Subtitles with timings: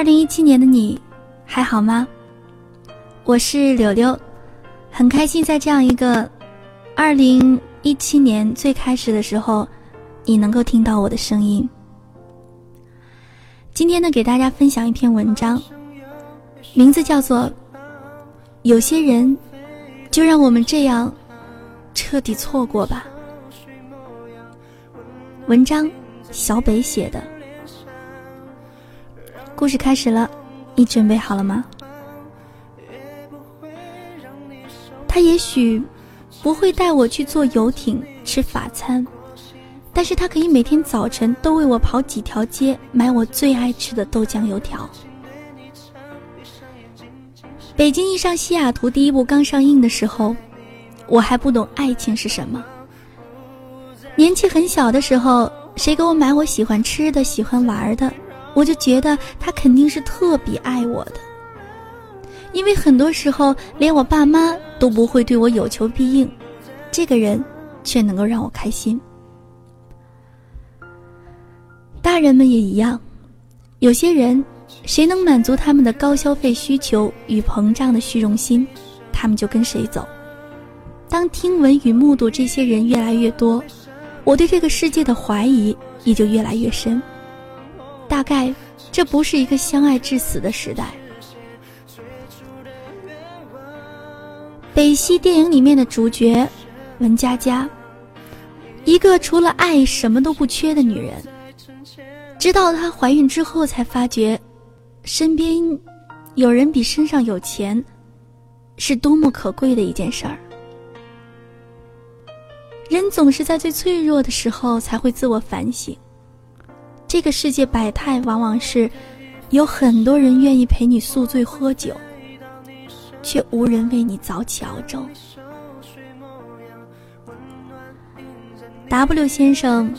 [0.00, 0.98] 二零一七年的你
[1.44, 2.08] 还好吗？
[3.24, 4.18] 我是柳柳，
[4.90, 6.26] 很开心在这样一个
[6.96, 9.68] 二零一七年最开始的时候，
[10.24, 11.68] 你能够听到我的声音。
[13.74, 15.62] 今天呢，给大家分享一篇文章，
[16.72, 17.40] 名字叫做
[18.62, 19.36] 《有些人
[20.10, 21.12] 就让我们这样
[21.92, 23.04] 彻底错过吧》。
[25.46, 25.86] 文章
[26.30, 27.22] 小北写的。
[29.60, 30.28] 故事开始了，
[30.74, 31.62] 你准备好了吗？
[35.06, 35.82] 他也许
[36.42, 39.06] 不会带我去坐游艇吃法餐，
[39.92, 44.88] 但是他可以每天早晨都为我跑几条街买我最爱吃的豆浆油条。
[47.76, 50.34] 北京遇上西雅图第一部刚上映的时候，
[51.06, 52.64] 我还不懂爱情是什么。
[54.16, 58.10] 年纪很小的时候，谁给我买我喜欢吃的、喜欢玩的？
[58.54, 61.14] 我就觉得他肯定是特别爱我的，
[62.52, 66.30] 因为很多时候连我爸妈都不会对我有求必应，
[66.90, 67.42] 这个人
[67.84, 69.00] 却能够让我开心。
[72.02, 72.98] 大人们也一样，
[73.78, 74.44] 有些人，
[74.84, 78.66] 谁能满足他们的高消费需求与膨胀的虚荣心，
[79.12, 80.06] 他们就跟谁走。
[81.08, 83.62] 当听闻与目睹这些人越来越多，
[84.24, 87.00] 我对这个世界的怀疑也就越来越深。
[88.10, 88.52] 大概
[88.90, 90.90] 这不是一个相爱至死的时代。
[94.74, 96.46] 北西电影里面的主角
[96.98, 97.70] 文佳佳，
[98.84, 101.22] 一个除了爱什么都不缺的女人，
[102.36, 104.38] 直到她怀孕之后才发觉，
[105.04, 105.56] 身边
[106.34, 107.82] 有人比身上有钱，
[108.76, 110.36] 是多么可贵的一件事儿。
[112.88, 115.96] 人总是在最脆弱的时候才会自我反省。
[117.10, 118.88] 这个世界百态，往往是
[119.50, 121.92] 有很多人愿意陪你宿醉喝酒，
[123.20, 125.04] 却无人为你早起熬粥。
[128.88, 129.92] W 先生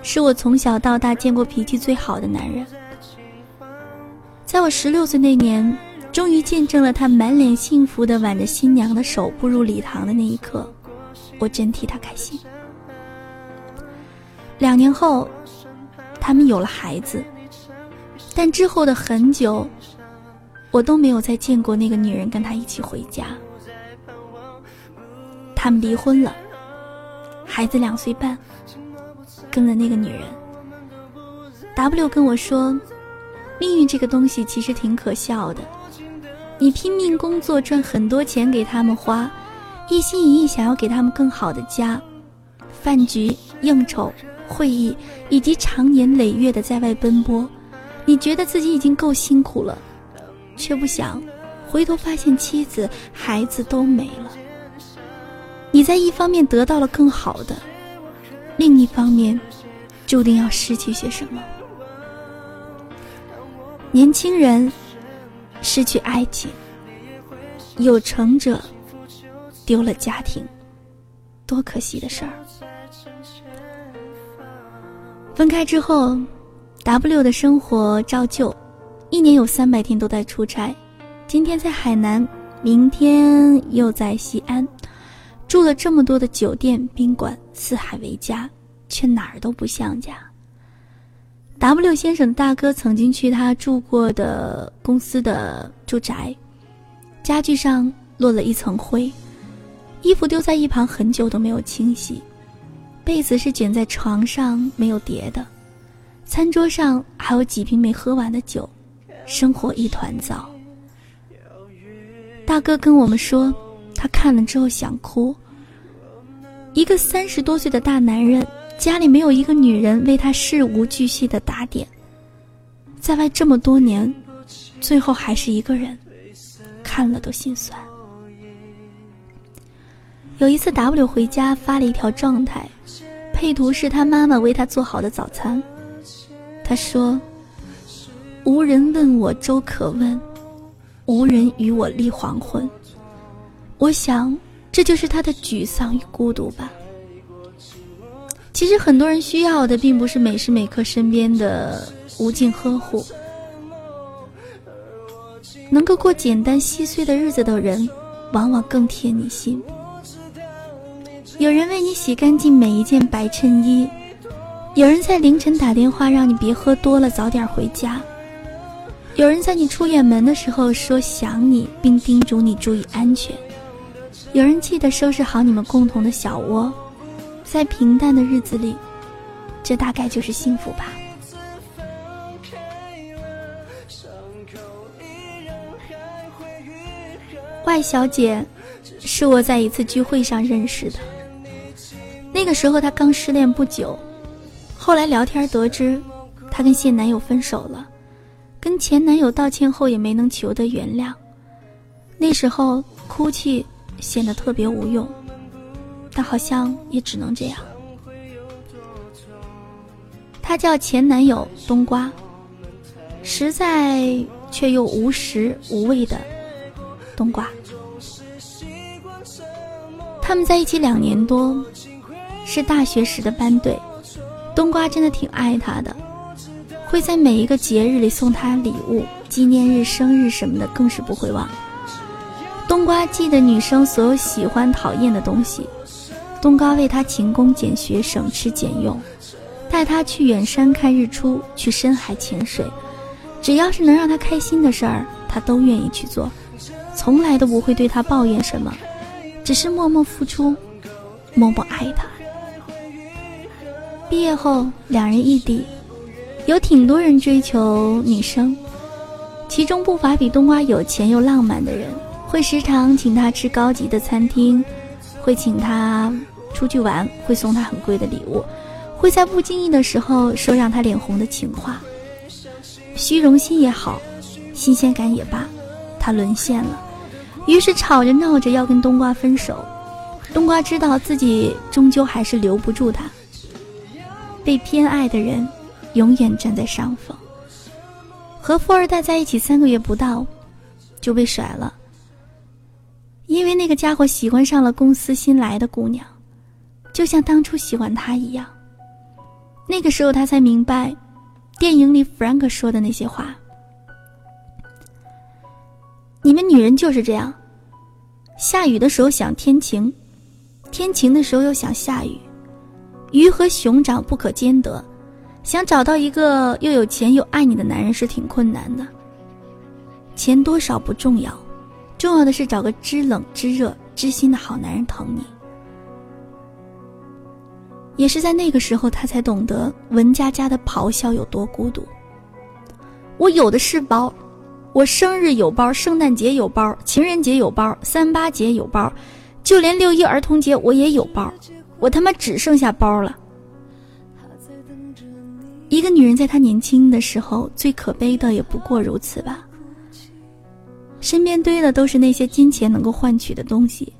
[0.00, 2.66] 是我从小到大见过脾气最好的男人。
[4.46, 5.76] 在我十六岁那年，
[6.10, 10.72] 终于见证了他满脸幸福的挽着新娘的手步入礼堂的那一刻，
[11.38, 12.40] 我真替他开心。
[14.58, 15.28] 两年后。
[16.26, 17.22] 他们有了孩子，
[18.34, 19.64] 但之后的很久，
[20.72, 23.26] 我都没有再见过那个女人跟他一起回家。
[25.54, 26.34] 他们离婚了，
[27.44, 28.36] 孩子两岁半，
[29.52, 30.22] 跟了那个女人。
[31.76, 32.76] W 跟我说，
[33.60, 35.60] 命运这个东西其实挺可笑的，
[36.58, 39.30] 你拼命工作赚很多钱给他们花，
[39.88, 42.02] 一心一意想要给他们更好的家，
[42.82, 44.12] 饭局应酬。
[44.48, 44.96] 会议
[45.28, 47.48] 以及长年累月的在外奔波，
[48.04, 49.76] 你觉得自己已经够辛苦了，
[50.56, 51.22] 却不想
[51.68, 54.30] 回头发现妻子、孩子都没了。
[55.72, 57.56] 你在一方面得到了更好的，
[58.56, 59.38] 另一方面
[60.06, 61.42] 注定要失去些什么。
[63.90, 64.70] 年轻人
[65.60, 66.50] 失去爱情，
[67.78, 68.60] 有成者
[69.64, 70.46] 丢了家庭，
[71.46, 72.32] 多可惜的事儿。
[75.36, 76.18] 分开之后
[76.82, 78.56] ，W 的生活照旧，
[79.10, 80.74] 一年有三百天都在出差。
[81.26, 82.26] 今天在海南，
[82.62, 84.66] 明天又在西安，
[85.46, 88.48] 住了这么多的酒店宾馆，四海为家，
[88.88, 90.14] 却哪儿都不像家。
[91.58, 96.34] W 先生大哥曾经去他住过的公司的住宅，
[97.22, 99.12] 家具上落了一层灰，
[100.00, 102.22] 衣服丢在一旁很久都没有清洗。
[103.06, 105.46] 被子是卷在床上没有叠的，
[106.24, 108.68] 餐桌上还有几瓶没喝完的酒，
[109.26, 110.50] 生活一团糟。
[112.44, 113.54] 大哥跟我们说，
[113.94, 115.32] 他看了之后想哭。
[116.74, 118.44] 一个三十多岁的大男人，
[118.76, 121.86] 家里没有一个女人为他事无巨细的打点，
[122.98, 124.12] 在外这么多年，
[124.80, 125.96] 最后还是一个人，
[126.82, 127.78] 看了都心酸。
[130.38, 132.68] 有一次，W 回家发了一条状态。
[133.32, 135.62] 配图是他妈妈为他做好的早餐。
[136.64, 137.20] 他说
[138.44, 140.18] ：“无人问我粥可温，
[141.04, 142.68] 无人与我立黄昏。”
[143.76, 144.34] 我想，
[144.72, 146.70] 这就是他的沮丧与孤独吧。
[148.54, 151.86] 其实，很多人需要的并不是每时每刻身边的
[152.18, 153.04] 无尽呵护，
[155.70, 157.86] 能够过简单细碎的日子的人，
[158.32, 159.62] 往往更贴你心。
[161.38, 163.86] 有人为你洗干净每一件白衬衣，
[164.74, 168.00] 有人在凌晨打电话让你别喝多了，早点回家，
[169.16, 173.36] 有人在你出远门的时候说想你，并叮嘱你注意安全；
[174.32, 176.72] 有人记得收拾好你们共同的小窝，
[177.44, 178.74] 在平淡的日子里，
[179.62, 180.86] 这大概就是幸福吧。
[187.66, 188.42] 外小姐，
[189.00, 190.98] 是我在一次聚会上认识的。
[192.46, 193.98] 那时候她刚失恋不久，
[194.78, 196.00] 后来聊天得知，
[196.48, 197.88] 她跟现男友分手了。
[198.60, 201.12] 跟前男友道歉后也没能求得原谅，
[202.16, 203.66] 那时候哭泣
[203.98, 205.08] 显得特别无用，
[206.14, 207.58] 但好像也只能这样。
[210.40, 212.08] 他叫前男友冬瓜，
[213.24, 216.16] 实在却又无实无味的
[217.16, 217.48] 冬瓜。
[220.22, 221.64] 他们在一起两年多，
[222.56, 223.78] 是大学时的班队，
[224.54, 225.94] 冬瓜真的挺爱他的。
[226.88, 231.46] 会在每一个节日里送他礼物，纪念日、生日什么的更是不会忘。
[232.66, 235.68] 冬瓜记得女生所有喜欢、讨厌的东西，
[236.40, 238.98] 冬瓜为他勤工俭学、省吃俭用，
[239.68, 242.64] 带他去远山看日出，去深海潜水，
[243.42, 246.30] 只要是能让他开心的事儿，他都愿意去做，
[246.94, 248.72] 从来都不会对他抱怨什么，
[249.44, 250.56] 只是默默付出，
[251.34, 252.06] 默默爱他。
[254.08, 255.64] 毕业后，两人异地。
[256.46, 258.56] 有挺多人追求女生，
[259.48, 261.88] 其中不乏比冬瓜有钱又浪漫的人，
[262.28, 264.64] 会时常请她吃高级的餐厅，
[265.22, 266.12] 会请她
[266.54, 268.44] 出去玩，会送她很贵的礼物，
[268.96, 271.80] 会在不经意的时候说让她脸红的情话。
[272.94, 274.00] 虚荣心也好，
[274.54, 275.48] 新鲜感也罢，
[275.98, 276.80] 她沦陷了，
[277.48, 279.64] 于是吵着闹着要跟冬瓜分手。
[280.32, 283.04] 冬瓜知道自己终究还是留不住他，
[284.46, 285.46] 被偏爱的人。
[285.96, 287.16] 永远站在上风。
[288.38, 290.26] 和富二代在一起三个月不到，
[291.00, 291.72] 就被甩了。
[293.24, 296.04] 因为那个家伙喜欢上了公司新来的姑娘，
[296.92, 298.44] 就像当初喜欢他一样。
[299.66, 300.94] 那个时候他才明白，
[301.58, 303.34] 电影里 Frank 说的那些话：
[306.20, 307.32] 你们女人就是这样，
[308.36, 309.90] 下雨的时候想天晴，
[310.70, 312.20] 天晴的时候又想下雨，
[313.16, 314.84] 鱼和熊掌不可兼得。
[315.42, 318.84] 想找到一个又有钱又爱你的男人是挺困难的。
[320.14, 321.32] 钱多少不重要，
[321.96, 325.22] 重要的是找个知冷知热知心的好男人疼你。
[327.96, 331.82] 也是在那个时候，他才懂得文佳佳的咆哮有多孤独。
[333.16, 334.12] 我有的是包，
[334.74, 338.92] 我生日有包，圣诞节有包，情人节有包，三八节有包，
[339.42, 341.32] 就连六一儿童节我也有包，
[341.78, 343.16] 我他妈只剩下包了。
[345.68, 349.46] 一个女人在她年轻的时候，最可悲的也不过如此吧。
[351.00, 353.92] 身边堆的都是那些金钱能够换取的东西，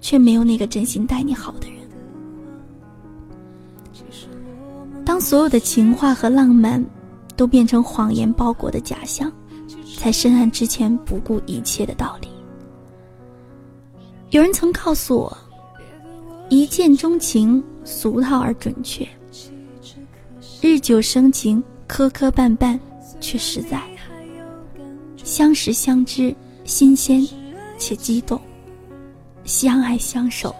[0.00, 1.76] 却没有那个真心待你好的人。
[5.04, 6.84] 当所有的情话和浪漫，
[7.36, 9.32] 都变成谎言包裹的假象，
[9.96, 12.28] 才深谙之前不顾一切的道理。
[14.30, 15.38] 有人曾告诉我，
[16.48, 19.06] 一见钟情，俗套而准确。
[20.62, 22.78] 日久生情，磕磕绊绊，
[23.20, 23.78] 却实在；
[25.24, 26.34] 相识相知，
[26.64, 27.26] 新鲜
[27.78, 28.38] 且激动；
[29.44, 30.54] 相爱相守，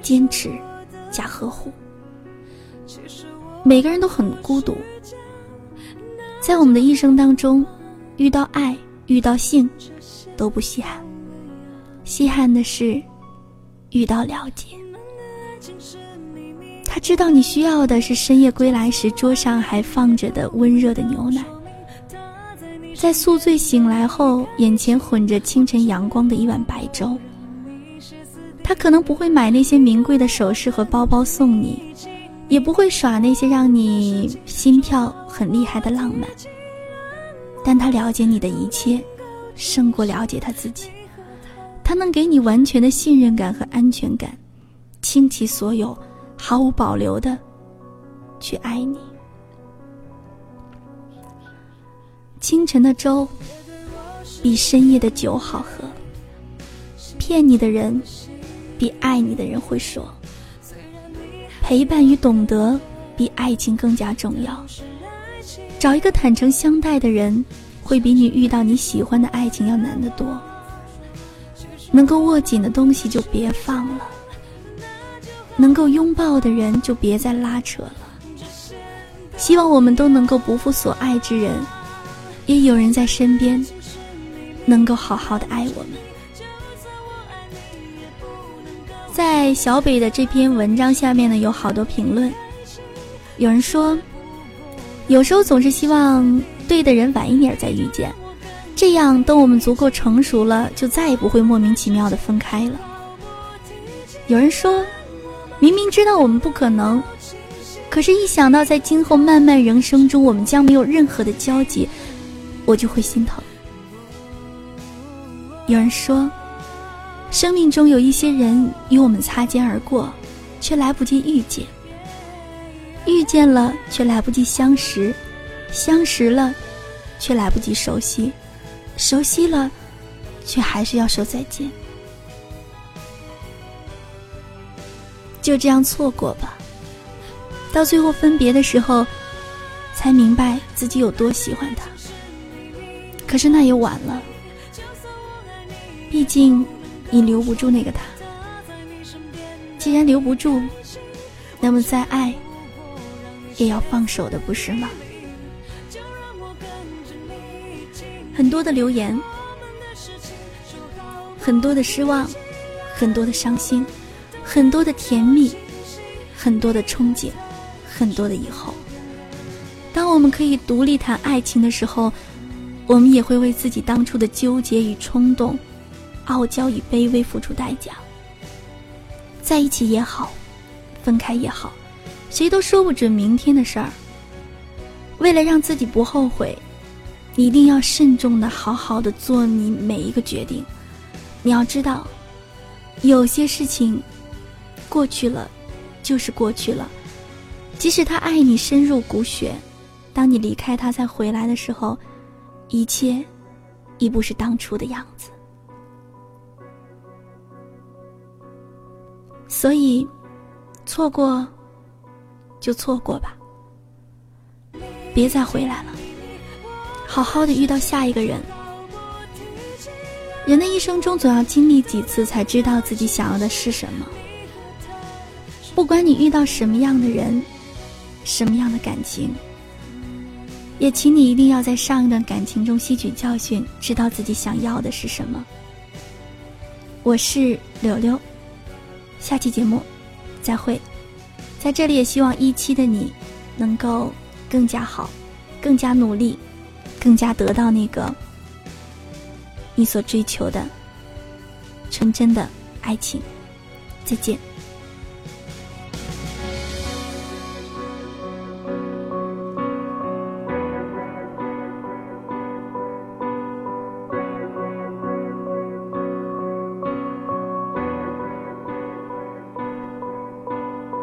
[0.00, 0.50] 坚持
[1.10, 1.70] 加呵护。
[3.62, 4.74] 每个人都很孤独，
[6.40, 7.64] 在我们的一生当中，
[8.16, 8.74] 遇到爱，
[9.06, 9.68] 遇到性，
[10.34, 11.04] 都不稀罕。
[12.04, 13.00] 稀罕的是
[13.90, 14.66] 遇到了解。
[17.00, 21.42] 知道你需要的是深夜归来时桌上还放着的温热的牛奶，
[22.94, 27.18] 在宿醉醒来后眼前混着清晨阳光的一碗白粥。
[28.62, 31.82] 他可能不会买那些名贵的首饰和包包送你，
[32.48, 36.28] 也不会耍那些让你心跳很厉害的浪漫，
[37.64, 39.00] 但他了解你的一切，
[39.56, 40.88] 胜过了解他自己。
[41.82, 44.30] 他能给你完全的信任感和安全感，
[45.02, 45.96] 倾其所有。
[46.40, 47.38] 毫无保留的
[48.40, 48.98] 去爱你。
[52.40, 53.28] 清晨的粥
[54.42, 55.84] 比深夜的酒好喝。
[57.18, 58.02] 骗你的人
[58.78, 60.12] 比爱你的人会说。
[61.60, 62.80] 陪伴与懂得
[63.16, 64.66] 比爱情更加重要。
[65.78, 67.44] 找一个坦诚相待的人，
[67.82, 70.26] 会比你遇到你喜欢的爱情要难得多。
[71.92, 74.04] 能够握紧的东西就别放了。
[75.60, 77.92] 能够拥抱的人就别再拉扯了。
[79.36, 81.52] 希望我们都能够不负所爱之人，
[82.46, 83.64] 也有人在身边，
[84.64, 85.92] 能够好好的爱我们。
[89.12, 92.32] 在小北的这篇文章下面呢，有好多评论。
[93.36, 93.98] 有人说，
[95.08, 98.10] 有时候总是希望对的人晚一点再遇见，
[98.74, 102.80] 这样等我们足够成熟了，就再也不会莫名其妙的分开了。
[104.26, 104.84] 有人说，
[105.60, 107.02] 明明知道我们不可能，
[107.88, 111.88] 可是，一想到在今后漫漫人生中我们将没有任何的交集，
[112.64, 113.42] 我就会心疼。
[115.66, 116.28] 有人说。
[117.32, 120.12] 生命中有一些人与我们擦肩而过，
[120.60, 121.64] 却来不及遇见；
[123.06, 125.12] 遇见了，却来不及相识；
[125.70, 126.52] 相识了，
[127.20, 128.32] 却来不及熟悉；
[128.96, 129.70] 熟悉了，
[130.44, 131.70] 却还是要说再见。
[135.42, 136.56] 就这样错过吧。
[137.72, 139.06] 到最后分别的时候，
[139.94, 141.84] 才明白自己有多喜欢他。
[143.26, 144.20] 可是那也晚了，
[146.10, 146.66] 毕竟。
[147.12, 148.02] 你留不住那个他，
[149.80, 150.62] 既然留不住，
[151.58, 152.32] 那么再爱
[153.56, 154.88] 也要放手的，不是吗？
[158.32, 159.20] 很多的留言，
[161.36, 162.30] 很多的失望，
[162.94, 163.84] 很多的伤心，
[164.52, 165.54] 很多的甜蜜，
[166.36, 167.30] 很多的憧憬，
[167.88, 168.74] 很多的以后。
[169.92, 172.12] 当我们可以独立谈爱情的时候，
[172.88, 175.56] 我们也会为自己当初的纠结与冲动。
[176.24, 177.92] 傲娇与卑微付出代价，
[179.40, 180.32] 在一起也好，
[181.00, 181.72] 分开也好，
[182.28, 183.88] 谁都说不准明天的事儿。
[185.18, 186.58] 为了让自己不后悔，
[187.36, 190.64] 你一定要慎重的、好好的做你每一个决定。
[191.44, 192.04] 你要知道，
[193.02, 194.00] 有些事情
[194.90, 195.50] 过去了，
[196.02, 196.86] 就是过去了。
[197.78, 199.54] 即使他爱你深入骨血，
[200.12, 201.96] 当你离开他再回来的时候，
[202.68, 203.24] 一切
[203.96, 205.30] 已不是当初的样子。
[209.48, 210.06] 所以，
[210.84, 211.46] 错过
[212.60, 213.34] 就错过吧，
[215.14, 215.92] 别再回来了。
[217.06, 218.40] 好好的遇到下一个人。
[220.46, 224.06] 人的一生中总要经历几次，才知道自己想要的是什么。
[225.80, 227.42] 不管你遇到什么样的人，
[228.22, 229.34] 什么样的感情，
[230.78, 235.42] 也请你一定要在上一段感情中吸取教训，知道自己想要的是什么。
[237.02, 238.20] 我是柳柳。
[239.20, 239.80] 下期节目，
[240.42, 240.78] 再会。
[241.58, 243.10] 在这里也希望一期的你，
[243.56, 244.12] 能够
[244.50, 245.08] 更加好，
[245.62, 246.38] 更加努力，
[247.00, 248.14] 更加得到那个
[249.74, 250.62] 你所追求的
[251.90, 252.46] 纯真的
[252.82, 253.18] 爱情。
[254.04, 254.49] 再见。